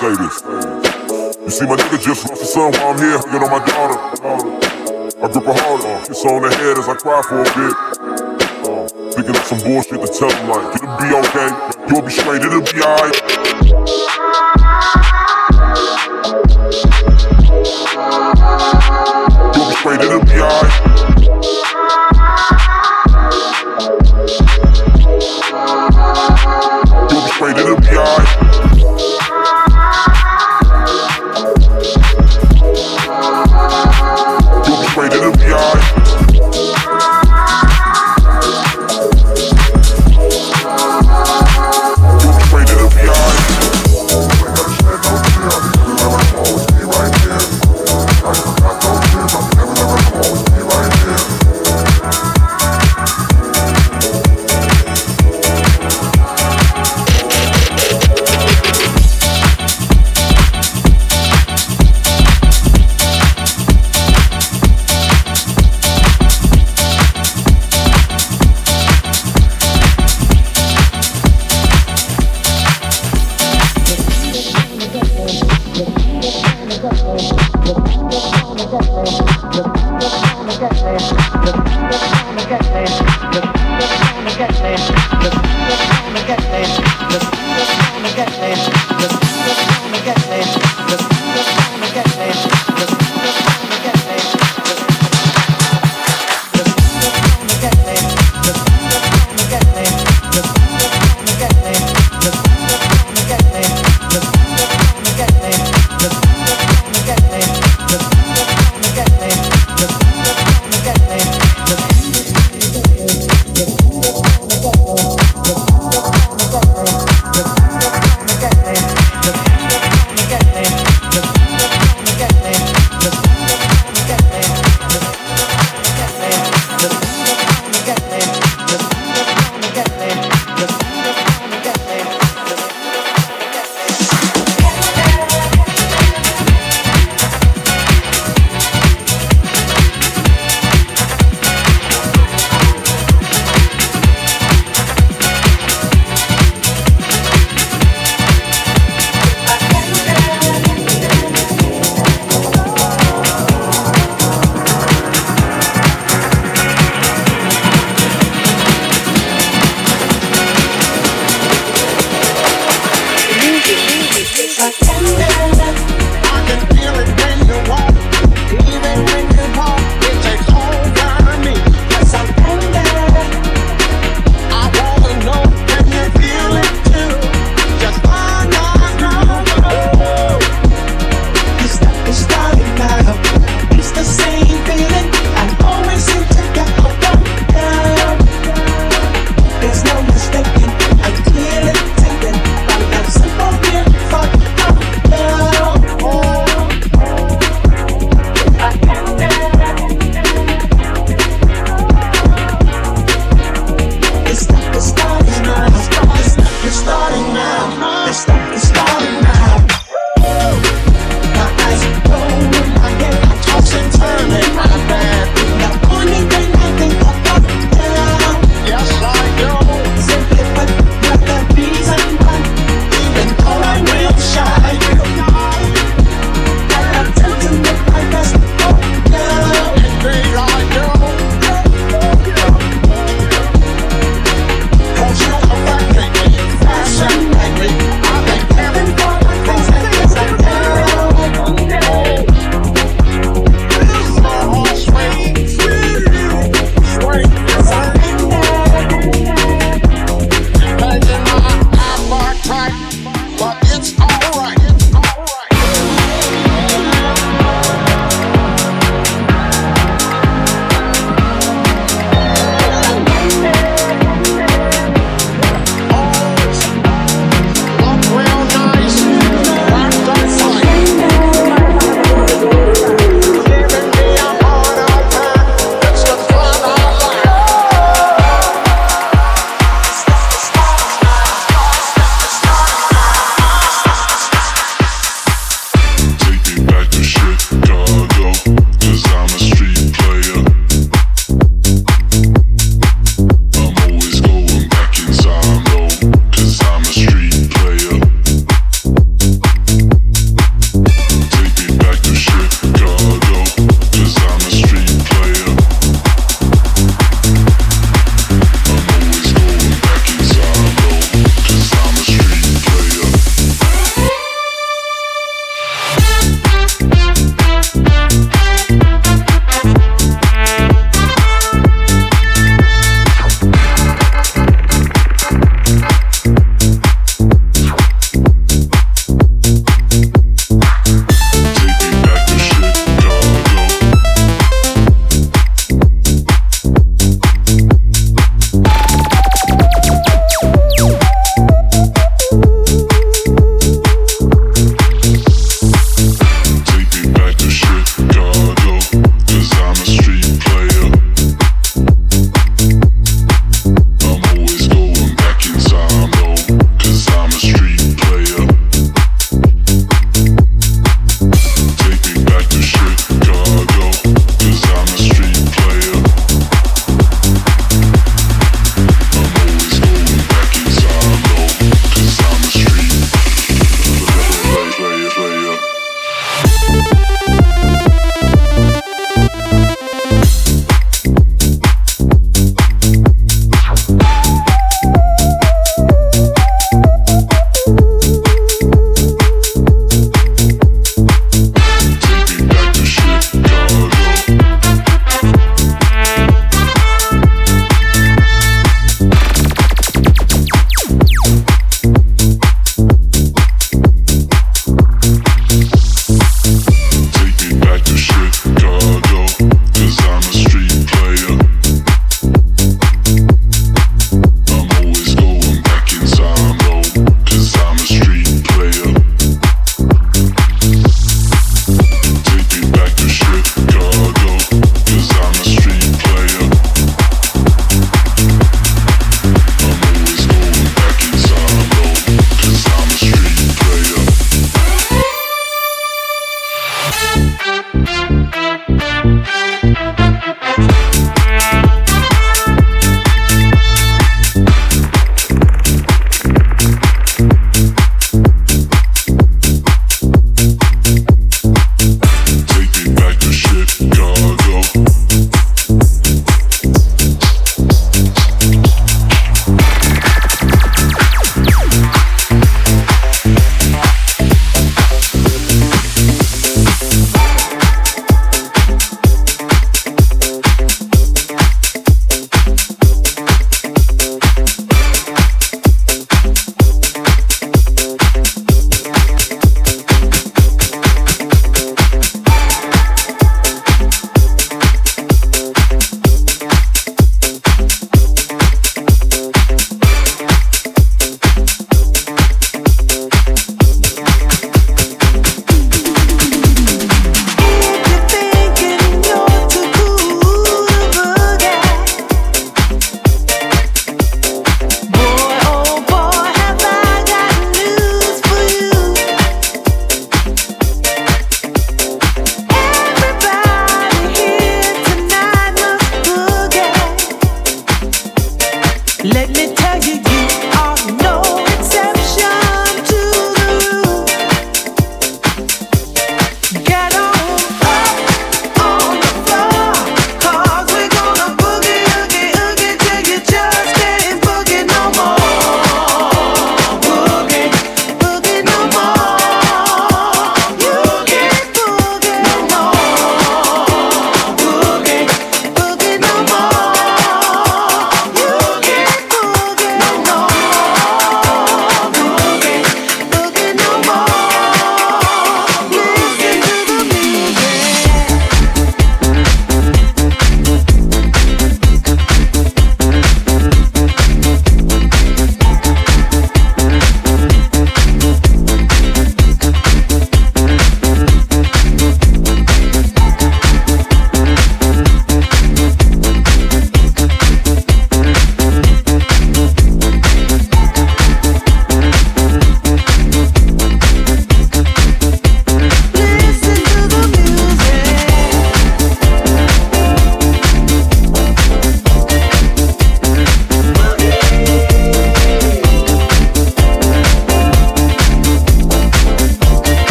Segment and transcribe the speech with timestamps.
[0.00, 0.06] You
[1.50, 4.00] see, my nigga just lost his son while I'm here hugging on my daughter.
[5.22, 7.76] I grip her hard, kiss on the head as I cry for a bit.
[8.64, 11.48] Uh, Thinking of some bullshit to tell him like, it'll be okay,
[11.92, 13.99] you'll be straight, it'll be alright.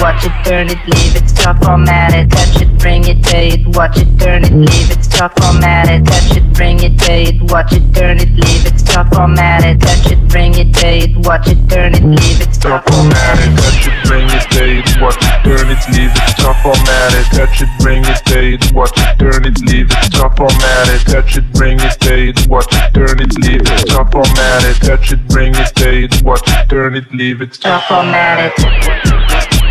[0.00, 2.30] watch it, turn it, leave it, stop formatted.
[2.30, 6.06] Touch it, bring it, pay it, watch it, turn it, leave it, stop formatted.
[6.06, 9.80] Touch it, bring it, pay it, watch it, turn it, leave it, stop formatted.
[9.80, 13.86] Touch it, bring it, pay it, watch it, turn it, leave it, stop formatted, touch
[13.86, 17.68] it, bring it, pay it, watch it, turn it, leave it, stop formatted, touch it,
[17.78, 21.78] bring it, pay it, watch it, turn it, leave it, stop formatted, touch it, bring
[21.80, 25.74] it, pay it, watch it, turn it, leave it, stop formatted, touch it, bring it,
[25.74, 27.82] pay it, watch it, turn it, leave it, stop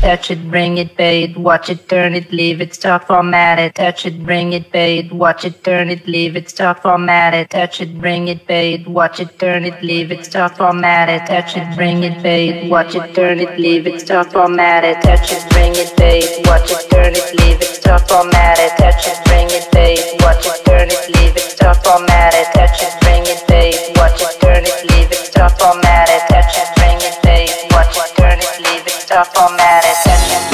[0.00, 3.74] Touch it, bring it, pay it, watch it, turn it, leave it, stop formatted.
[3.74, 7.50] Touch it, bring it, pay it, watch it, turn it, leave it, stop formatted.
[7.50, 11.26] Touch it, bring it, pay it, watch it, turn it, leave it, stop formatted.
[11.26, 15.02] Touch it, bring it, pay it, watch it, turn it, leave it, stop formatted.
[15.02, 18.72] Touch it, bring it, pay it, watch it, turn it, leave it, stop formatted.
[18.78, 22.46] Touch it, bring it, pay it, watch it, turn it, leave it, stop formatted.
[22.56, 26.22] Touch it, bring it, pay it, watch it, turn it, leave it, stop formatted.
[26.32, 26.79] Touch it,
[29.22, 30.49] leave it,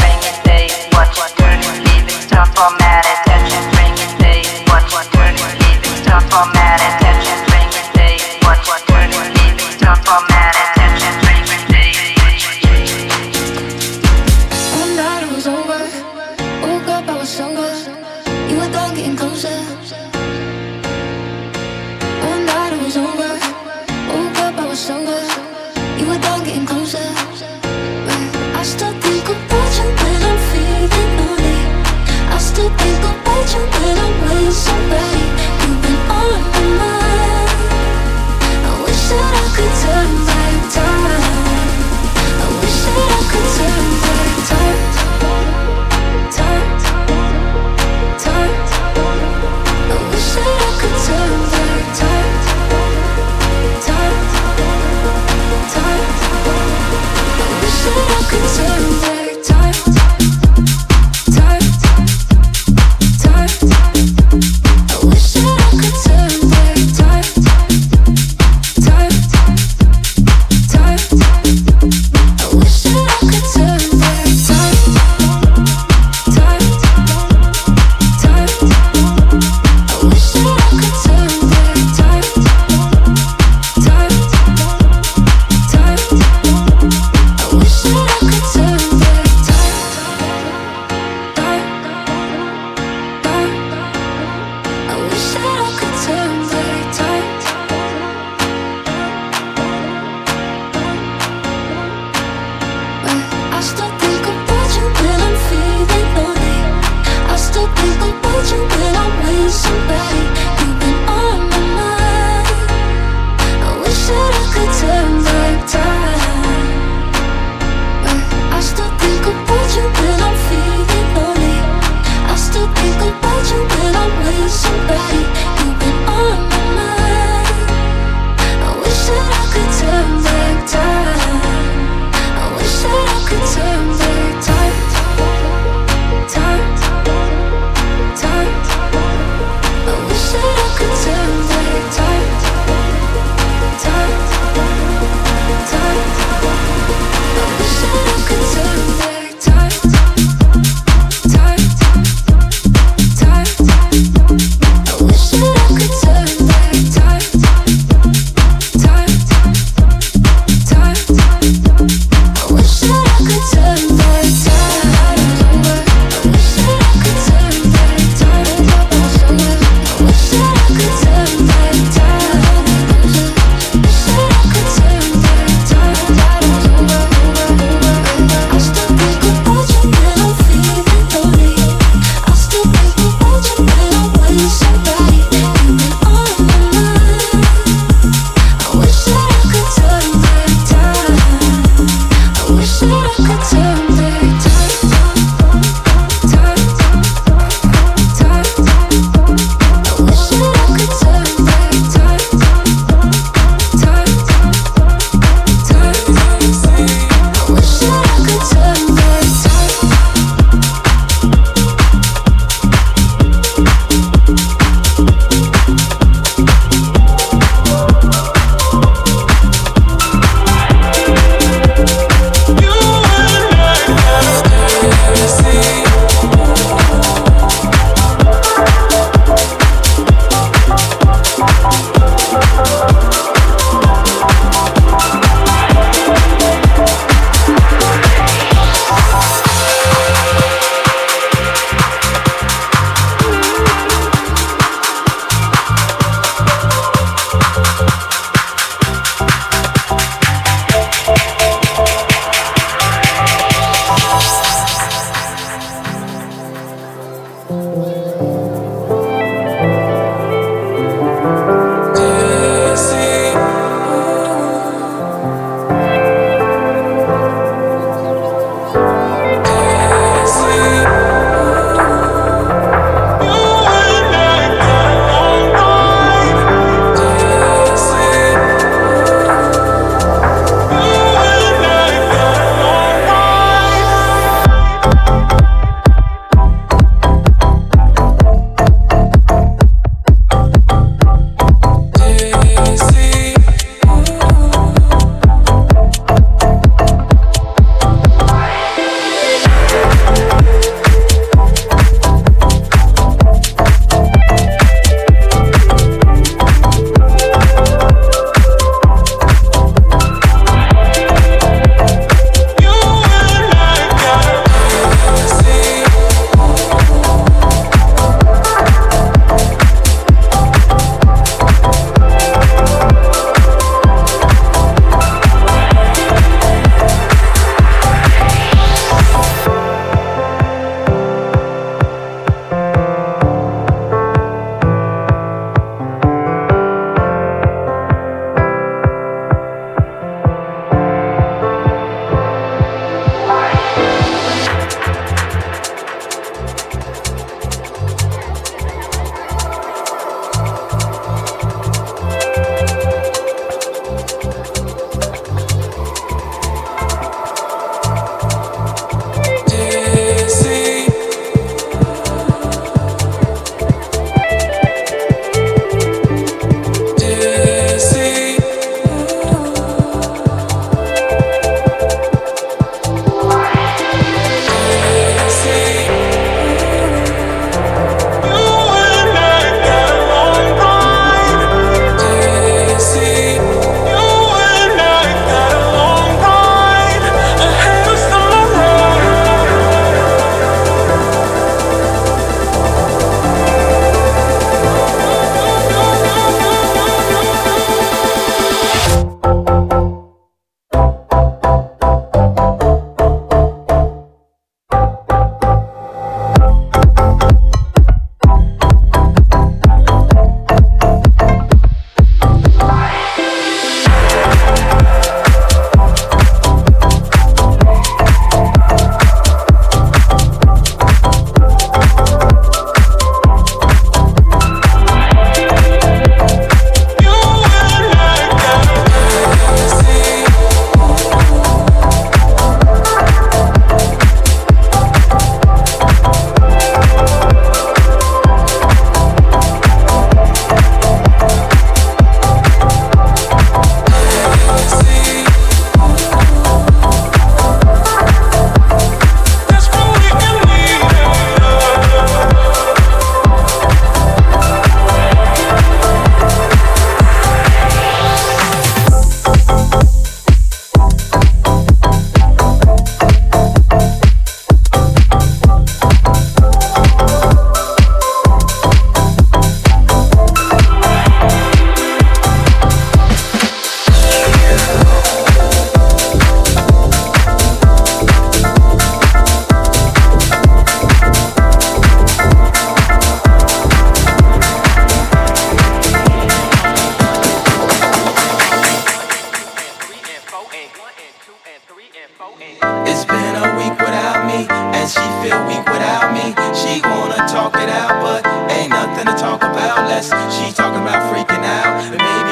[499.07, 500.07] to talk about less.
[500.35, 501.85] She talking about freaking out.
[501.85, 502.26] And maybe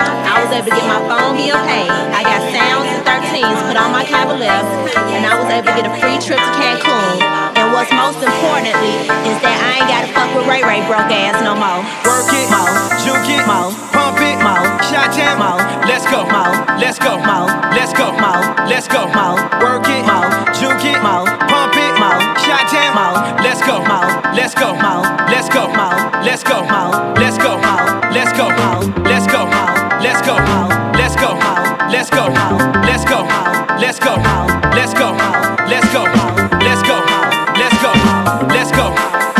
[0.00, 1.90] I was able to get my phone bill paid.
[1.90, 4.50] I got sounds and 13s put on my Cavalier,
[5.14, 8.98] and I was able to get a free trip to Cancun and what's most importantly
[9.30, 11.86] is that I ain't gotta fuck with Ray Ray broke ass no more.
[12.02, 12.66] Work it, mo,
[12.98, 14.58] juke it, mo, pump it, mo,
[14.90, 15.54] shot jam, mo.
[15.86, 16.50] Let's go, mo,
[16.82, 19.38] let's go, mo, let's go, mo, let's go, mo.
[19.62, 20.18] Work it, mo,
[20.50, 22.10] juke it, mo, pump it, mo,
[22.42, 23.14] shot jam, mo.
[23.38, 24.02] Let's go, mo,
[24.34, 25.94] let's go, mo, let's go, mo,
[26.26, 27.78] let's go, mo, let's go, mo,
[28.10, 29.62] let's go, mo, let's go, mo,
[29.94, 30.58] let's go, mo,
[30.98, 31.54] let's go, mo,
[31.86, 32.50] let's go, mo, let's go, mo,
[32.82, 33.46] let's go, mo,
[33.78, 34.34] let's go, mo,
[34.74, 35.30] let's go, mo,
[35.70, 36.26] let's go, mo,
[36.66, 37.29] let's go, mo.
[37.60, 37.92] Let's go.
[38.48, 39.39] Let's go.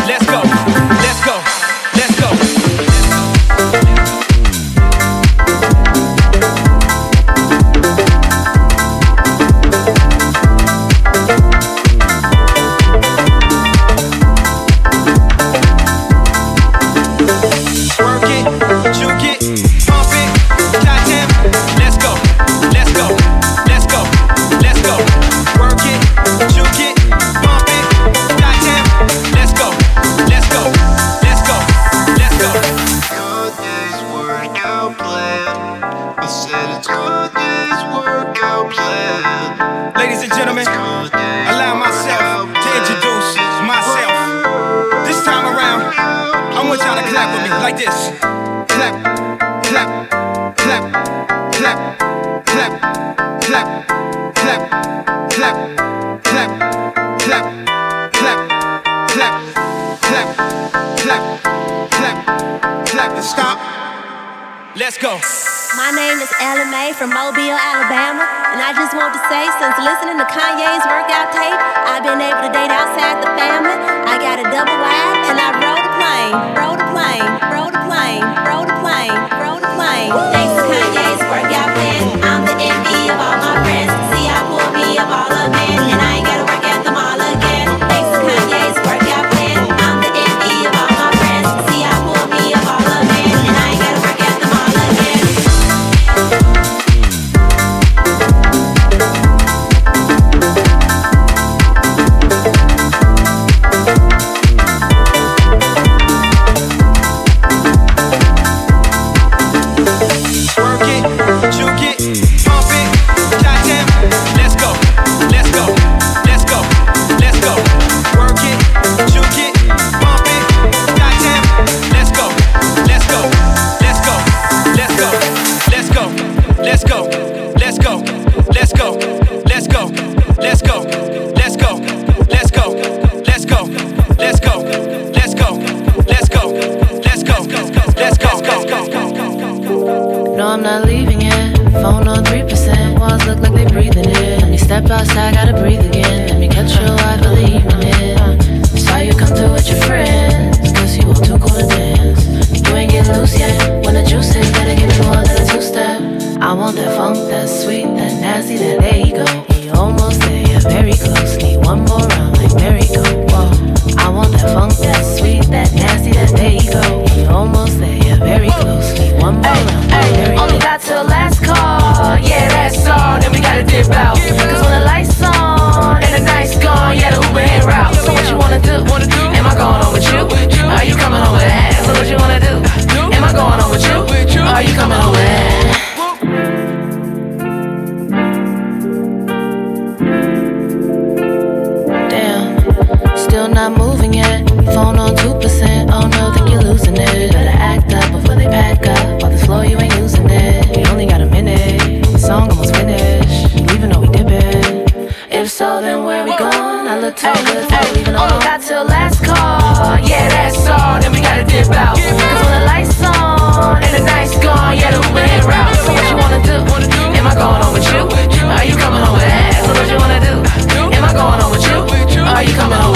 [193.60, 194.48] not moving yet.
[194.72, 195.90] Phone on 2%.
[195.92, 197.32] Oh no, think you're losing it.
[197.32, 199.20] Better act up before they pack up.
[199.20, 200.78] While this floor, you ain't using it.
[200.78, 202.06] You only got a minute.
[202.06, 203.52] The song almost finished.
[203.54, 204.88] You leaving or we dipping?
[205.28, 206.88] If so, then where we going?
[206.88, 207.68] I look too good.
[207.70, 209.98] Hey, leaving all we got till last call.
[210.08, 210.96] Yeah, that's all.
[211.00, 212.00] Then we gotta dip out.
[212.00, 215.76] Cause when the lights on and the night's gone, yeah, the wind route.
[215.84, 216.56] So what you wanna do?
[217.12, 218.08] Am I going on with you?
[218.56, 219.60] Are you coming home with ass?
[219.68, 220.34] So what you wanna do?
[220.96, 222.24] Am I going on with you?
[222.24, 222.89] Are you coming home?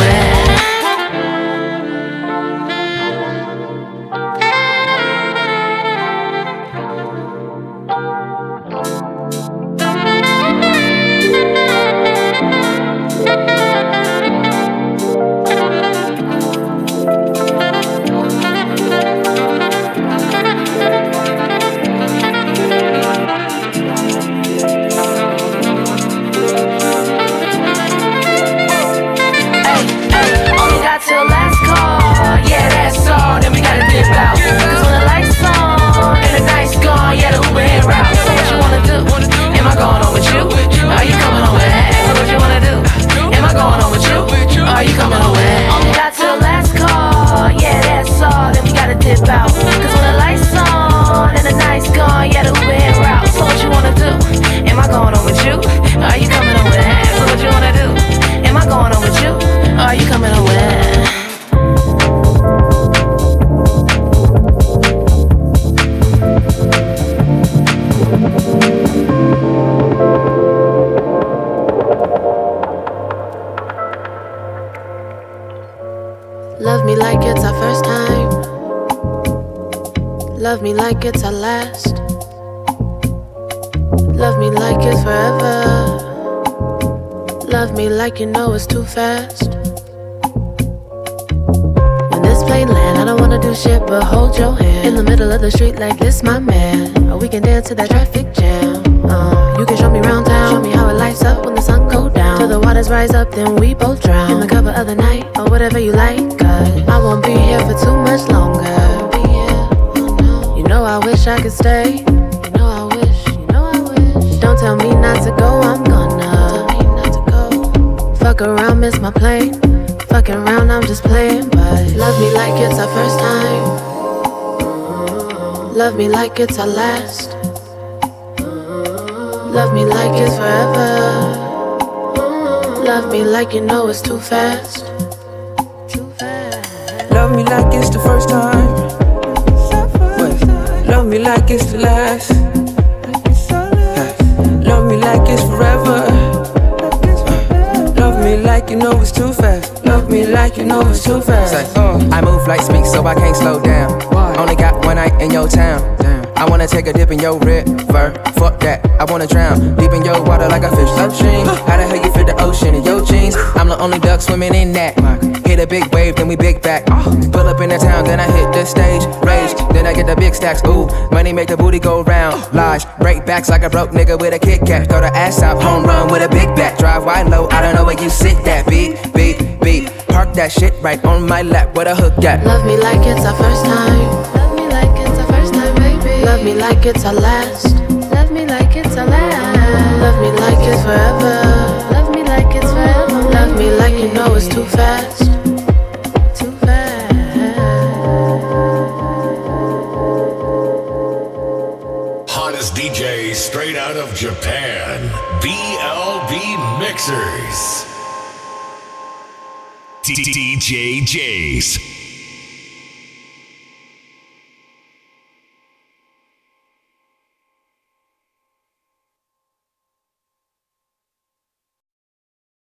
[111.64, 112.04] Stay.
[112.44, 113.20] You know I wish.
[113.40, 114.36] You know I wish.
[114.42, 115.48] Don't tell me not to go.
[115.70, 116.32] I'm gonna.
[117.30, 118.14] Go.
[118.16, 119.54] Fuck around, miss my plane.
[120.12, 121.48] Fucking around, I'm just playing.
[121.48, 123.64] But love me like it's our first time.
[124.60, 125.78] Mm-hmm.
[125.80, 127.30] Love me like it's our last.
[128.36, 129.54] Mm-hmm.
[129.54, 130.90] Love me like it's forever.
[132.18, 132.84] Mm-hmm.
[132.84, 134.84] Love me like you know it's too fast
[135.88, 137.10] too fast.
[137.10, 139.03] Love me like it's the first time.
[141.14, 142.30] Me like it's the last.
[144.66, 146.10] Love me like it's forever.
[148.00, 149.84] Love me like you know it's too fast.
[149.84, 151.52] Love me like you know it's too fast.
[151.52, 153.92] Say, uh, I move like speak, so I can't slow down.
[154.36, 155.80] Only got one night in your town.
[156.36, 158.12] I wanna take a dip in your river.
[158.34, 161.46] Fuck that, I wanna drown deep in your water like a fish upstream.
[161.46, 163.36] How the hell you fit the ocean in your jeans?
[163.54, 165.23] I'm the only duck swimming in that.
[165.54, 166.84] Hit a big wave, then we big back.
[166.84, 169.04] Pull up in the town, then I hit the stage.
[169.22, 170.60] Rage, then I get the big stacks.
[170.66, 172.52] Ooh, money make the booty go round.
[172.52, 174.88] Lies, break backs like a broke nigga with a Kit Kat.
[174.88, 176.76] Throw the ass out, home run with a big bat.
[176.76, 178.66] Drive wide low, I don't know where you sit that.
[178.66, 179.92] Beat, beat, beat.
[180.08, 181.76] Park that shit right on my lap.
[181.76, 182.44] Where a hook at?
[182.44, 184.10] Love me like it's our first time.
[184.34, 186.24] Love me like it's our first time, baby.
[186.24, 187.76] Love me like it's our last.
[188.10, 190.00] Love me like it's our last.
[190.02, 191.94] Love me like it's forever.
[191.94, 193.30] Love me like it's forever.
[193.30, 195.33] Love me like you know it's too fast.
[207.06, 207.84] Mixers.
[210.02, 211.93] DJ Jace.